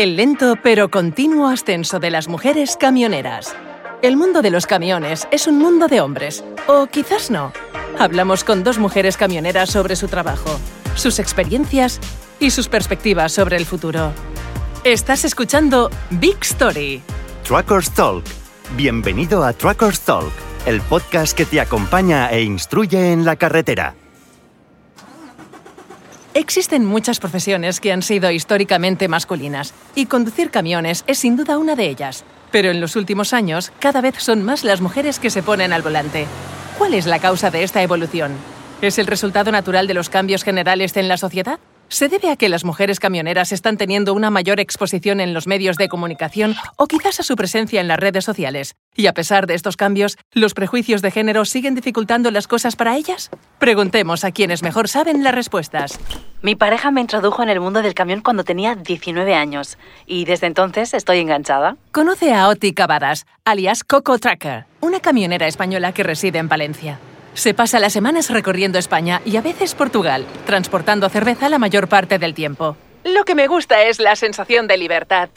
El 0.00 0.16
lento 0.16 0.56
pero 0.62 0.90
continuo 0.90 1.46
ascenso 1.46 2.00
de 2.00 2.10
las 2.10 2.26
mujeres 2.26 2.78
camioneras. 2.80 3.54
El 4.00 4.16
mundo 4.16 4.40
de 4.40 4.48
los 4.48 4.66
camiones 4.66 5.28
es 5.30 5.46
un 5.46 5.58
mundo 5.58 5.88
de 5.88 6.00
hombres, 6.00 6.42
o 6.68 6.86
quizás 6.86 7.30
no. 7.30 7.52
Hablamos 7.98 8.42
con 8.42 8.64
dos 8.64 8.78
mujeres 8.78 9.18
camioneras 9.18 9.68
sobre 9.68 9.96
su 9.96 10.08
trabajo, 10.08 10.58
sus 10.94 11.18
experiencias 11.18 12.00
y 12.38 12.50
sus 12.50 12.66
perspectivas 12.68 13.32
sobre 13.32 13.58
el 13.58 13.66
futuro. 13.66 14.14
Estás 14.84 15.26
escuchando 15.26 15.90
Big 16.08 16.38
Story. 16.40 17.02
Truckers 17.44 17.90
Talk. 17.90 18.24
Bienvenido 18.78 19.44
a 19.44 19.52
Truckers 19.52 20.00
Talk, 20.00 20.32
el 20.64 20.80
podcast 20.80 21.36
que 21.36 21.44
te 21.44 21.60
acompaña 21.60 22.30
e 22.30 22.40
instruye 22.40 23.12
en 23.12 23.26
la 23.26 23.36
carretera. 23.36 23.99
Existen 26.32 26.84
muchas 26.84 27.18
profesiones 27.18 27.80
que 27.80 27.90
han 27.92 28.02
sido 28.02 28.30
históricamente 28.30 29.08
masculinas, 29.08 29.74
y 29.96 30.06
conducir 30.06 30.52
camiones 30.52 31.02
es 31.08 31.18
sin 31.18 31.36
duda 31.36 31.58
una 31.58 31.74
de 31.74 31.88
ellas. 31.88 32.24
Pero 32.52 32.70
en 32.70 32.80
los 32.80 32.94
últimos 32.94 33.32
años, 33.32 33.72
cada 33.80 34.00
vez 34.00 34.14
son 34.18 34.44
más 34.44 34.62
las 34.62 34.80
mujeres 34.80 35.18
que 35.18 35.30
se 35.30 35.42
ponen 35.42 35.72
al 35.72 35.82
volante. 35.82 36.26
¿Cuál 36.78 36.94
es 36.94 37.06
la 37.06 37.18
causa 37.18 37.50
de 37.50 37.64
esta 37.64 37.82
evolución? 37.82 38.32
¿Es 38.80 38.98
el 38.98 39.08
resultado 39.08 39.50
natural 39.50 39.88
de 39.88 39.94
los 39.94 40.08
cambios 40.08 40.44
generales 40.44 40.96
en 40.96 41.08
la 41.08 41.16
sociedad? 41.16 41.58
¿Se 41.92 42.08
debe 42.08 42.30
a 42.30 42.36
que 42.36 42.48
las 42.48 42.64
mujeres 42.64 43.00
camioneras 43.00 43.50
están 43.50 43.76
teniendo 43.76 44.14
una 44.14 44.30
mayor 44.30 44.60
exposición 44.60 45.18
en 45.18 45.34
los 45.34 45.48
medios 45.48 45.76
de 45.76 45.88
comunicación 45.88 46.54
o 46.76 46.86
quizás 46.86 47.18
a 47.18 47.24
su 47.24 47.34
presencia 47.34 47.80
en 47.80 47.88
las 47.88 47.98
redes 47.98 48.24
sociales? 48.24 48.76
Y 48.94 49.08
a 49.08 49.12
pesar 49.12 49.48
de 49.48 49.54
estos 49.54 49.76
cambios, 49.76 50.16
¿los 50.30 50.54
prejuicios 50.54 51.02
de 51.02 51.10
género 51.10 51.44
siguen 51.44 51.74
dificultando 51.74 52.30
las 52.30 52.46
cosas 52.46 52.76
para 52.76 52.96
ellas? 52.96 53.28
Preguntemos 53.58 54.22
a 54.22 54.30
quienes 54.30 54.62
mejor 54.62 54.86
saben 54.88 55.24
las 55.24 55.34
respuestas. 55.34 55.98
Mi 56.42 56.54
pareja 56.54 56.92
me 56.92 57.00
introdujo 57.00 57.42
en 57.42 57.48
el 57.48 57.58
mundo 57.58 57.82
del 57.82 57.94
camión 57.94 58.20
cuando 58.20 58.44
tenía 58.44 58.76
19 58.76 59.34
años 59.34 59.76
y 60.06 60.26
desde 60.26 60.46
entonces 60.46 60.94
estoy 60.94 61.18
enganchada. 61.18 61.76
Conoce 61.90 62.32
a 62.32 62.46
Oti 62.46 62.72
Cavadas, 62.72 63.26
alias 63.44 63.82
Coco 63.82 64.16
Tracker, 64.20 64.64
una 64.80 65.00
camionera 65.00 65.48
española 65.48 65.90
que 65.90 66.04
reside 66.04 66.38
en 66.38 66.48
Valencia. 66.48 67.00
Se 67.34 67.54
pasa 67.54 67.78
las 67.78 67.92
semanas 67.92 68.28
recorriendo 68.30 68.78
España 68.78 69.22
y 69.24 69.36
a 69.36 69.40
veces 69.40 69.74
Portugal, 69.74 70.26
transportando 70.46 71.08
cerveza 71.08 71.48
la 71.48 71.58
mayor 71.58 71.88
parte 71.88 72.18
del 72.18 72.34
tiempo. 72.34 72.76
Lo 73.04 73.24
que 73.24 73.34
me 73.34 73.46
gusta 73.46 73.82
es 73.84 73.98
la 73.98 74.16
sensación 74.16 74.66
de 74.66 74.76
libertad. 74.76 75.30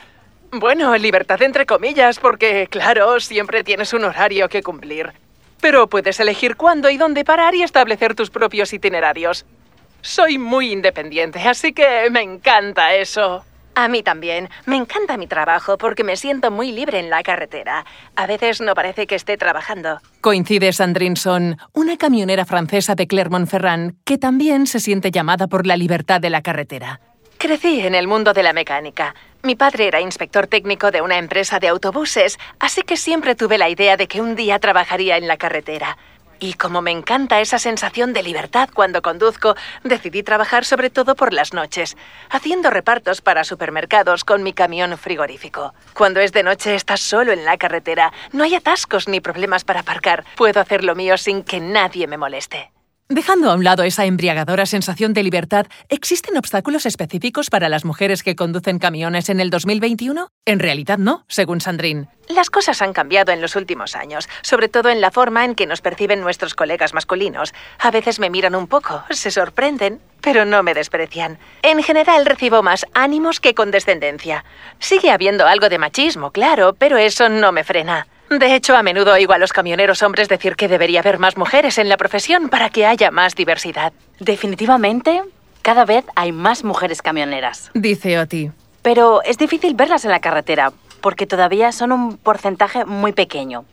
Bueno, 0.51 0.95
libertad 0.97 1.41
entre 1.41 1.65
comillas, 1.65 2.19
porque, 2.19 2.67
claro, 2.69 3.19
siempre 3.19 3.63
tienes 3.63 3.93
un 3.93 4.03
horario 4.03 4.49
que 4.49 4.61
cumplir. 4.61 5.13
Pero 5.61 5.87
puedes 5.87 6.19
elegir 6.19 6.57
cuándo 6.57 6.89
y 6.89 6.97
dónde 6.97 7.23
parar 7.23 7.55
y 7.55 7.63
establecer 7.63 8.15
tus 8.15 8.29
propios 8.29 8.73
itinerarios. 8.73 9.45
Soy 10.01 10.37
muy 10.37 10.71
independiente, 10.71 11.39
así 11.47 11.71
que 11.73 12.09
me 12.11 12.21
encanta 12.21 12.93
eso. 12.95 13.45
A 13.75 13.87
mí 13.87 14.03
también. 14.03 14.49
Me 14.65 14.75
encanta 14.75 15.17
mi 15.17 15.27
trabajo 15.27 15.77
porque 15.77 16.03
me 16.03 16.15
siento 16.15 16.51
muy 16.51 16.71
libre 16.71 16.99
en 16.99 17.09
la 17.09 17.23
carretera. 17.23 17.85
A 18.15 18.27
veces 18.27 18.61
no 18.61 18.75
parece 18.75 19.07
que 19.07 19.15
esté 19.15 19.37
trabajando. 19.37 19.99
Coincide 20.21 20.71
Sandrinson, 20.73 21.57
una 21.73 21.97
camionera 21.97 22.45
francesa 22.45 22.95
de 22.95 23.07
Clermont-Ferrand 23.07 23.95
que 24.05 24.17
también 24.17 24.67
se 24.67 24.79
siente 24.79 25.09
llamada 25.09 25.47
por 25.47 25.65
la 25.65 25.75
libertad 25.75 26.21
de 26.21 26.29
la 26.29 26.41
carretera. 26.41 26.99
Crecí 27.39 27.81
en 27.81 27.95
el 27.95 28.07
mundo 28.07 28.31
de 28.31 28.43
la 28.43 28.53
mecánica. 28.53 29.15
Mi 29.41 29.55
padre 29.55 29.87
era 29.87 29.99
inspector 29.99 30.47
técnico 30.47 30.91
de 30.91 31.01
una 31.01 31.17
empresa 31.17 31.59
de 31.59 31.67
autobuses, 31.67 32.39
así 32.59 32.83
que 32.83 32.95
siempre 32.95 33.35
tuve 33.35 33.57
la 33.57 33.67
idea 33.67 33.97
de 33.97 34.07
que 34.07 34.21
un 34.21 34.35
día 34.35 34.59
trabajaría 34.59 35.17
en 35.17 35.27
la 35.27 35.35
carretera. 35.35 35.97
Y 36.43 36.55
como 36.55 36.81
me 36.81 36.91
encanta 36.91 37.39
esa 37.39 37.57
sensación 37.57 38.11
de 38.11 38.21
libertad 38.21 38.67
cuando 38.73 39.01
conduzco, 39.01 39.55
decidí 39.85 40.23
trabajar 40.23 40.65
sobre 40.65 40.89
todo 40.89 41.15
por 41.15 41.31
las 41.31 41.53
noches, 41.53 41.95
haciendo 42.29 42.69
repartos 42.69 43.21
para 43.21 43.45
supermercados 43.45 44.25
con 44.25 44.43
mi 44.43 44.51
camión 44.51 44.97
frigorífico. 44.97 45.73
Cuando 45.93 46.19
es 46.19 46.33
de 46.33 46.43
noche 46.43 46.75
estás 46.75 46.99
solo 46.99 47.31
en 47.31 47.45
la 47.45 47.55
carretera, 47.55 48.11
no 48.33 48.43
hay 48.43 48.55
atascos 48.55 49.07
ni 49.07 49.21
problemas 49.21 49.63
para 49.63 49.79
aparcar. 49.79 50.25
Puedo 50.35 50.59
hacer 50.59 50.83
lo 50.83 50.95
mío 50.95 51.17
sin 51.17 51.43
que 51.43 51.61
nadie 51.61 52.07
me 52.07 52.17
moleste. 52.17 52.72
Dejando 53.09 53.51
a 53.51 53.55
un 53.55 53.65
lado 53.65 53.83
esa 53.83 54.05
embriagadora 54.05 54.65
sensación 54.65 55.11
de 55.13 55.23
libertad, 55.23 55.67
¿existen 55.89 56.37
obstáculos 56.37 56.85
específicos 56.85 57.49
para 57.49 57.67
las 57.67 57.83
mujeres 57.83 58.23
que 58.23 58.35
conducen 58.35 58.79
camiones 58.79 59.27
en 59.27 59.41
el 59.41 59.49
2021? 59.49 60.29
En 60.45 60.59
realidad 60.59 60.97
no, 60.97 61.25
según 61.27 61.59
Sandrine. 61.59 62.07
Las 62.29 62.49
cosas 62.49 62.81
han 62.81 62.93
cambiado 62.93 63.33
en 63.33 63.41
los 63.41 63.57
últimos 63.57 63.97
años, 63.97 64.29
sobre 64.41 64.69
todo 64.69 64.89
en 64.89 65.01
la 65.01 65.11
forma 65.11 65.43
en 65.43 65.53
que 65.53 65.67
nos 65.67 65.81
perciben 65.81 66.21
nuestros 66.21 66.55
colegas 66.55 66.93
masculinos. 66.93 67.53
A 67.77 67.91
veces 67.91 68.19
me 68.19 68.29
miran 68.29 68.55
un 68.55 68.67
poco, 68.67 69.03
se 69.09 69.31
sorprenden, 69.31 69.99
pero 70.21 70.45
no 70.45 70.63
me 70.63 70.73
desprecian. 70.73 71.37
En 71.61 71.83
general 71.83 72.25
recibo 72.25 72.63
más 72.63 72.85
ánimos 72.93 73.41
que 73.41 73.53
condescendencia. 73.53 74.45
Sigue 74.79 75.11
habiendo 75.11 75.45
algo 75.45 75.67
de 75.67 75.77
machismo, 75.77 76.31
claro, 76.31 76.73
pero 76.79 76.97
eso 76.97 77.27
no 77.27 77.51
me 77.51 77.65
frena. 77.65 78.07
De 78.29 78.55
hecho, 78.55 78.75
a 78.75 78.83
menudo 78.83 79.13
oigo 79.13 79.33
a 79.33 79.37
los 79.37 79.53
camioneros 79.53 80.01
hombres 80.01 80.27
decir 80.27 80.55
que 80.55 80.67
debería 80.67 81.01
haber 81.01 81.19
más 81.19 81.37
mujeres 81.37 81.77
en 81.77 81.89
la 81.89 81.97
profesión 81.97 82.49
para 82.49 82.69
que 82.69 82.85
haya 82.85 83.11
más 83.11 83.35
diversidad. 83.35 83.93
Definitivamente, 84.19 85.21
cada 85.61 85.85
vez 85.85 86.05
hay 86.15 86.31
más 86.31 86.63
mujeres 86.63 87.01
camioneras. 87.01 87.69
Dice 87.73 88.19
Oti. 88.19 88.51
Pero 88.81 89.21
es 89.23 89.37
difícil 89.37 89.75
verlas 89.75 90.03
en 90.03 90.11
la 90.11 90.19
carretera, 90.19 90.73
porque 91.01 91.27
todavía 91.27 91.71
son 91.71 91.91
un 91.91 92.17
porcentaje 92.17 92.85
muy 92.85 93.13
pequeño. 93.13 93.65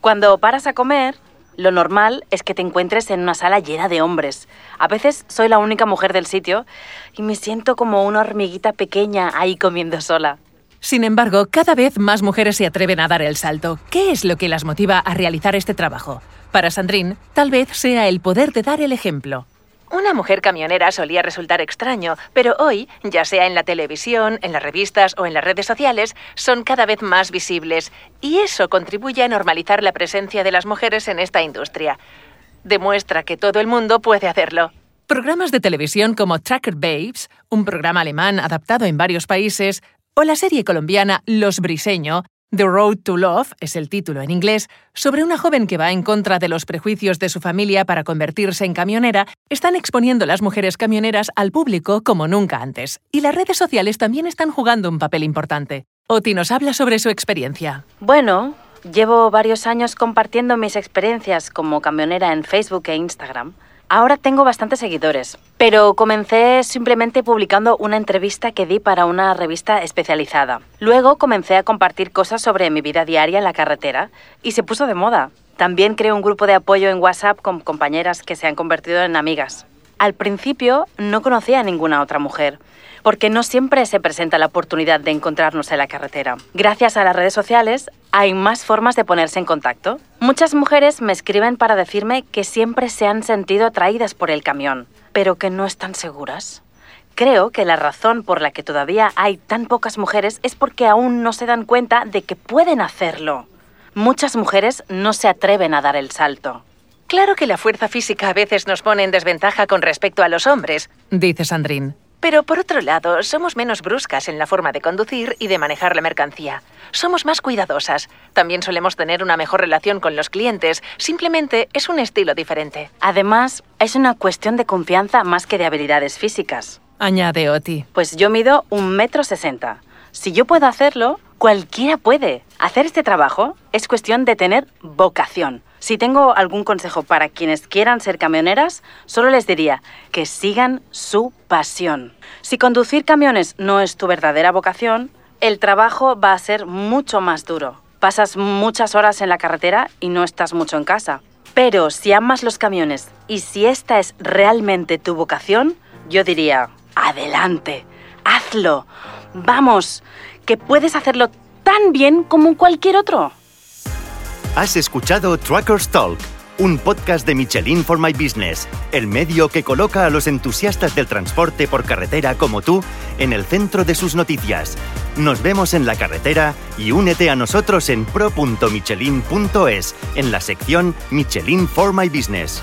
Cuando 0.00 0.36
paras 0.38 0.66
a 0.66 0.72
comer, 0.72 1.14
lo 1.56 1.70
normal 1.70 2.24
es 2.30 2.42
que 2.42 2.54
te 2.54 2.62
encuentres 2.62 3.10
en 3.10 3.20
una 3.20 3.34
sala 3.34 3.60
llena 3.60 3.88
de 3.88 4.02
hombres. 4.02 4.48
A 4.78 4.88
veces 4.88 5.24
soy 5.28 5.48
la 5.48 5.58
única 5.58 5.86
mujer 5.86 6.12
del 6.12 6.26
sitio 6.26 6.66
y 7.14 7.22
me 7.22 7.36
siento 7.36 7.76
como 7.76 8.04
una 8.04 8.20
hormiguita 8.20 8.72
pequeña 8.72 9.30
ahí 9.34 9.56
comiendo 9.56 10.00
sola. 10.00 10.38
Sin 10.82 11.04
embargo, 11.04 11.46
cada 11.48 11.76
vez 11.76 11.96
más 11.96 12.22
mujeres 12.22 12.56
se 12.56 12.66
atreven 12.66 12.98
a 12.98 13.06
dar 13.06 13.22
el 13.22 13.36
salto. 13.36 13.78
¿Qué 13.88 14.10
es 14.10 14.24
lo 14.24 14.36
que 14.36 14.48
las 14.48 14.64
motiva 14.64 14.98
a 14.98 15.14
realizar 15.14 15.54
este 15.54 15.74
trabajo? 15.74 16.20
Para 16.50 16.72
Sandrine, 16.72 17.16
tal 17.34 17.52
vez 17.52 17.68
sea 17.70 18.08
el 18.08 18.18
poder 18.18 18.52
de 18.52 18.62
dar 18.62 18.80
el 18.80 18.90
ejemplo. 18.90 19.46
Una 19.92 20.12
mujer 20.12 20.42
camionera 20.42 20.90
solía 20.90 21.22
resultar 21.22 21.60
extraño, 21.60 22.16
pero 22.32 22.56
hoy, 22.58 22.88
ya 23.04 23.24
sea 23.24 23.46
en 23.46 23.54
la 23.54 23.62
televisión, 23.62 24.40
en 24.42 24.52
las 24.52 24.62
revistas 24.62 25.14
o 25.18 25.24
en 25.24 25.34
las 25.34 25.44
redes 25.44 25.66
sociales, 25.66 26.16
son 26.34 26.64
cada 26.64 26.84
vez 26.84 27.00
más 27.00 27.30
visibles 27.30 27.92
y 28.20 28.38
eso 28.38 28.68
contribuye 28.68 29.22
a 29.22 29.28
normalizar 29.28 29.84
la 29.84 29.92
presencia 29.92 30.42
de 30.42 30.50
las 30.50 30.66
mujeres 30.66 31.06
en 31.06 31.20
esta 31.20 31.42
industria. 31.42 31.96
Demuestra 32.64 33.22
que 33.22 33.36
todo 33.36 33.60
el 33.60 33.68
mundo 33.68 34.00
puede 34.00 34.26
hacerlo. 34.26 34.72
Programas 35.06 35.52
de 35.52 35.60
televisión 35.60 36.14
como 36.14 36.40
Tracker 36.40 36.74
Babes, 36.74 37.28
un 37.50 37.64
programa 37.64 38.00
alemán 38.00 38.40
adaptado 38.40 38.86
en 38.86 38.96
varios 38.96 39.26
países, 39.26 39.82
o 40.14 40.24
la 40.24 40.36
serie 40.36 40.64
colombiana 40.64 41.22
Los 41.26 41.60
Briseño, 41.60 42.24
The 42.54 42.64
Road 42.64 42.98
to 43.02 43.16
Love 43.16 43.52
es 43.60 43.76
el 43.76 43.88
título 43.88 44.20
en 44.20 44.30
inglés, 44.30 44.68
sobre 44.92 45.24
una 45.24 45.38
joven 45.38 45.66
que 45.66 45.78
va 45.78 45.90
en 45.90 46.02
contra 46.02 46.38
de 46.38 46.48
los 46.48 46.66
prejuicios 46.66 47.18
de 47.18 47.30
su 47.30 47.40
familia 47.40 47.86
para 47.86 48.04
convertirse 48.04 48.66
en 48.66 48.74
camionera, 48.74 49.26
están 49.48 49.74
exponiendo 49.74 50.26
las 50.26 50.42
mujeres 50.42 50.76
camioneras 50.76 51.30
al 51.34 51.50
público 51.50 52.02
como 52.02 52.28
nunca 52.28 52.58
antes. 52.58 53.00
Y 53.10 53.22
las 53.22 53.34
redes 53.34 53.56
sociales 53.56 53.96
también 53.96 54.26
están 54.26 54.50
jugando 54.50 54.90
un 54.90 54.98
papel 54.98 55.22
importante. 55.22 55.86
Oti 56.08 56.34
nos 56.34 56.50
habla 56.50 56.74
sobre 56.74 56.98
su 56.98 57.08
experiencia. 57.08 57.86
Bueno, 58.00 58.54
llevo 58.92 59.30
varios 59.30 59.66
años 59.66 59.94
compartiendo 59.94 60.58
mis 60.58 60.76
experiencias 60.76 61.48
como 61.48 61.80
camionera 61.80 62.34
en 62.34 62.44
Facebook 62.44 62.82
e 62.88 62.96
Instagram. 62.96 63.54
Ahora 63.94 64.16
tengo 64.16 64.42
bastantes 64.42 64.78
seguidores, 64.78 65.36
pero 65.58 65.92
comencé 65.92 66.64
simplemente 66.64 67.22
publicando 67.22 67.76
una 67.76 67.98
entrevista 67.98 68.50
que 68.50 68.64
di 68.64 68.80
para 68.80 69.04
una 69.04 69.34
revista 69.34 69.82
especializada. 69.82 70.62
Luego 70.80 71.18
comencé 71.18 71.56
a 71.56 71.62
compartir 71.62 72.10
cosas 72.10 72.40
sobre 72.40 72.70
mi 72.70 72.80
vida 72.80 73.04
diaria 73.04 73.36
en 73.36 73.44
la 73.44 73.52
carretera 73.52 74.08
y 74.42 74.52
se 74.52 74.62
puso 74.62 74.86
de 74.86 74.94
moda. 74.94 75.28
También 75.58 75.94
creé 75.94 76.14
un 76.14 76.22
grupo 76.22 76.46
de 76.46 76.54
apoyo 76.54 76.88
en 76.88 77.02
WhatsApp 77.02 77.42
con 77.42 77.60
compañeras 77.60 78.22
que 78.22 78.34
se 78.34 78.46
han 78.46 78.54
convertido 78.54 79.02
en 79.02 79.14
amigas. 79.14 79.66
Al 80.02 80.14
principio 80.14 80.86
no 80.98 81.22
conocía 81.22 81.60
a 81.60 81.62
ninguna 81.62 82.02
otra 82.02 82.18
mujer, 82.18 82.58
porque 83.04 83.30
no 83.30 83.44
siempre 83.44 83.86
se 83.86 84.00
presenta 84.00 84.36
la 84.36 84.46
oportunidad 84.46 84.98
de 84.98 85.12
encontrarnos 85.12 85.70
en 85.70 85.78
la 85.78 85.86
carretera. 85.86 86.38
Gracias 86.54 86.96
a 86.96 87.04
las 87.04 87.14
redes 87.14 87.32
sociales 87.32 87.88
hay 88.10 88.34
más 88.34 88.64
formas 88.64 88.96
de 88.96 89.04
ponerse 89.04 89.38
en 89.38 89.44
contacto. 89.44 90.00
Muchas 90.18 90.54
mujeres 90.54 91.00
me 91.02 91.12
escriben 91.12 91.56
para 91.56 91.76
decirme 91.76 92.24
que 92.24 92.42
siempre 92.42 92.88
se 92.88 93.06
han 93.06 93.22
sentido 93.22 93.64
atraídas 93.64 94.14
por 94.14 94.32
el 94.32 94.42
camión, 94.42 94.88
pero 95.12 95.36
que 95.36 95.50
no 95.50 95.66
están 95.66 95.94
seguras. 95.94 96.64
Creo 97.14 97.50
que 97.50 97.64
la 97.64 97.76
razón 97.76 98.24
por 98.24 98.42
la 98.42 98.50
que 98.50 98.64
todavía 98.64 99.12
hay 99.14 99.36
tan 99.36 99.66
pocas 99.66 99.98
mujeres 99.98 100.40
es 100.42 100.56
porque 100.56 100.88
aún 100.88 101.22
no 101.22 101.32
se 101.32 101.46
dan 101.46 101.64
cuenta 101.64 102.06
de 102.06 102.22
que 102.22 102.34
pueden 102.34 102.80
hacerlo. 102.80 103.46
Muchas 103.94 104.34
mujeres 104.34 104.82
no 104.88 105.12
se 105.12 105.28
atreven 105.28 105.74
a 105.74 105.80
dar 105.80 105.94
el 105.94 106.10
salto. 106.10 106.64
Claro 107.12 107.36
que 107.36 107.46
la 107.46 107.58
fuerza 107.58 107.88
física 107.88 108.30
a 108.30 108.32
veces 108.32 108.66
nos 108.66 108.80
pone 108.80 109.02
en 109.04 109.10
desventaja 109.10 109.66
con 109.66 109.82
respecto 109.82 110.22
a 110.22 110.30
los 110.30 110.46
hombres, 110.46 110.88
dice 111.10 111.44
Sandrine. 111.44 111.92
Pero 112.20 112.42
por 112.42 112.58
otro 112.58 112.80
lado, 112.80 113.22
somos 113.22 113.54
menos 113.54 113.82
bruscas 113.82 114.30
en 114.30 114.38
la 114.38 114.46
forma 114.46 114.72
de 114.72 114.80
conducir 114.80 115.36
y 115.38 115.48
de 115.48 115.58
manejar 115.58 115.94
la 115.94 116.00
mercancía. 116.00 116.62
Somos 116.90 117.26
más 117.26 117.42
cuidadosas. 117.42 118.08
También 118.32 118.62
solemos 118.62 118.96
tener 118.96 119.22
una 119.22 119.36
mejor 119.36 119.60
relación 119.60 120.00
con 120.00 120.16
los 120.16 120.30
clientes. 120.30 120.82
Simplemente 120.96 121.68
es 121.74 121.90
un 121.90 121.98
estilo 121.98 122.34
diferente. 122.34 122.88
Además, 123.02 123.62
es 123.78 123.94
una 123.94 124.14
cuestión 124.14 124.56
de 124.56 124.64
confianza 124.64 125.22
más 125.22 125.46
que 125.46 125.58
de 125.58 125.66
habilidades 125.66 126.16
físicas. 126.16 126.80
Añade 126.98 127.50
Oti. 127.50 127.84
Pues 127.92 128.16
yo 128.16 128.30
mido 128.30 128.64
un 128.70 128.88
metro 128.88 129.22
sesenta. 129.22 129.82
Si 130.12 130.32
yo 130.32 130.46
puedo 130.46 130.66
hacerlo, 130.66 131.20
cualquiera 131.36 131.98
puede. 131.98 132.42
Hacer 132.58 132.86
este 132.86 133.02
trabajo 133.02 133.54
es 133.72 133.86
cuestión 133.86 134.24
de 134.24 134.34
tener 134.34 134.66
vocación. 134.80 135.62
Si 135.82 135.98
tengo 135.98 136.36
algún 136.36 136.62
consejo 136.62 137.02
para 137.02 137.28
quienes 137.28 137.66
quieran 137.66 138.00
ser 138.00 138.16
camioneras, 138.16 138.84
solo 139.04 139.30
les 139.30 139.48
diría 139.48 139.82
que 140.12 140.26
sigan 140.26 140.80
su 140.92 141.32
pasión. 141.48 142.12
Si 142.40 142.56
conducir 142.56 143.04
camiones 143.04 143.56
no 143.58 143.80
es 143.80 143.96
tu 143.96 144.06
verdadera 144.06 144.52
vocación, 144.52 145.10
el 145.40 145.58
trabajo 145.58 146.20
va 146.20 146.34
a 146.34 146.38
ser 146.38 146.66
mucho 146.66 147.20
más 147.20 147.46
duro. 147.46 147.80
Pasas 147.98 148.36
muchas 148.36 148.94
horas 148.94 149.20
en 149.22 149.28
la 149.28 149.38
carretera 149.38 149.90
y 149.98 150.08
no 150.08 150.22
estás 150.22 150.54
mucho 150.54 150.76
en 150.76 150.84
casa. 150.84 151.20
Pero 151.52 151.90
si 151.90 152.12
amas 152.12 152.44
los 152.44 152.58
camiones 152.58 153.08
y 153.26 153.40
si 153.40 153.66
esta 153.66 153.98
es 153.98 154.14
realmente 154.20 154.98
tu 154.98 155.16
vocación, 155.16 155.74
yo 156.08 156.22
diría, 156.22 156.70
adelante, 156.94 157.84
hazlo, 158.22 158.86
vamos, 159.34 160.04
que 160.46 160.56
puedes 160.56 160.94
hacerlo 160.94 161.28
tan 161.64 161.90
bien 161.90 162.22
como 162.22 162.56
cualquier 162.56 162.96
otro. 162.96 163.32
Has 164.54 164.76
escuchado 164.76 165.38
Truckers 165.38 165.88
Talk, 165.88 166.18
un 166.58 166.76
podcast 166.76 167.26
de 167.26 167.34
Michelin 167.34 167.82
for 167.82 167.98
My 167.98 168.12
Business, 168.12 168.68
el 168.92 169.06
medio 169.06 169.48
que 169.48 169.62
coloca 169.62 170.04
a 170.04 170.10
los 170.10 170.26
entusiastas 170.26 170.94
del 170.94 171.06
transporte 171.06 171.66
por 171.66 171.84
carretera 171.84 172.34
como 172.34 172.60
tú 172.60 172.84
en 173.18 173.32
el 173.32 173.46
centro 173.46 173.84
de 173.84 173.94
sus 173.94 174.14
noticias. 174.14 174.76
Nos 175.16 175.42
vemos 175.42 175.72
en 175.72 175.86
la 175.86 175.96
carretera 175.96 176.54
y 176.76 176.92
únete 176.92 177.30
a 177.30 177.36
nosotros 177.36 177.88
en 177.88 178.04
pro.michelin.es 178.04 179.94
en 180.16 180.30
la 180.30 180.40
sección 180.42 180.94
Michelin 181.10 181.66
for 181.66 181.94
My 181.94 182.10
Business. 182.10 182.62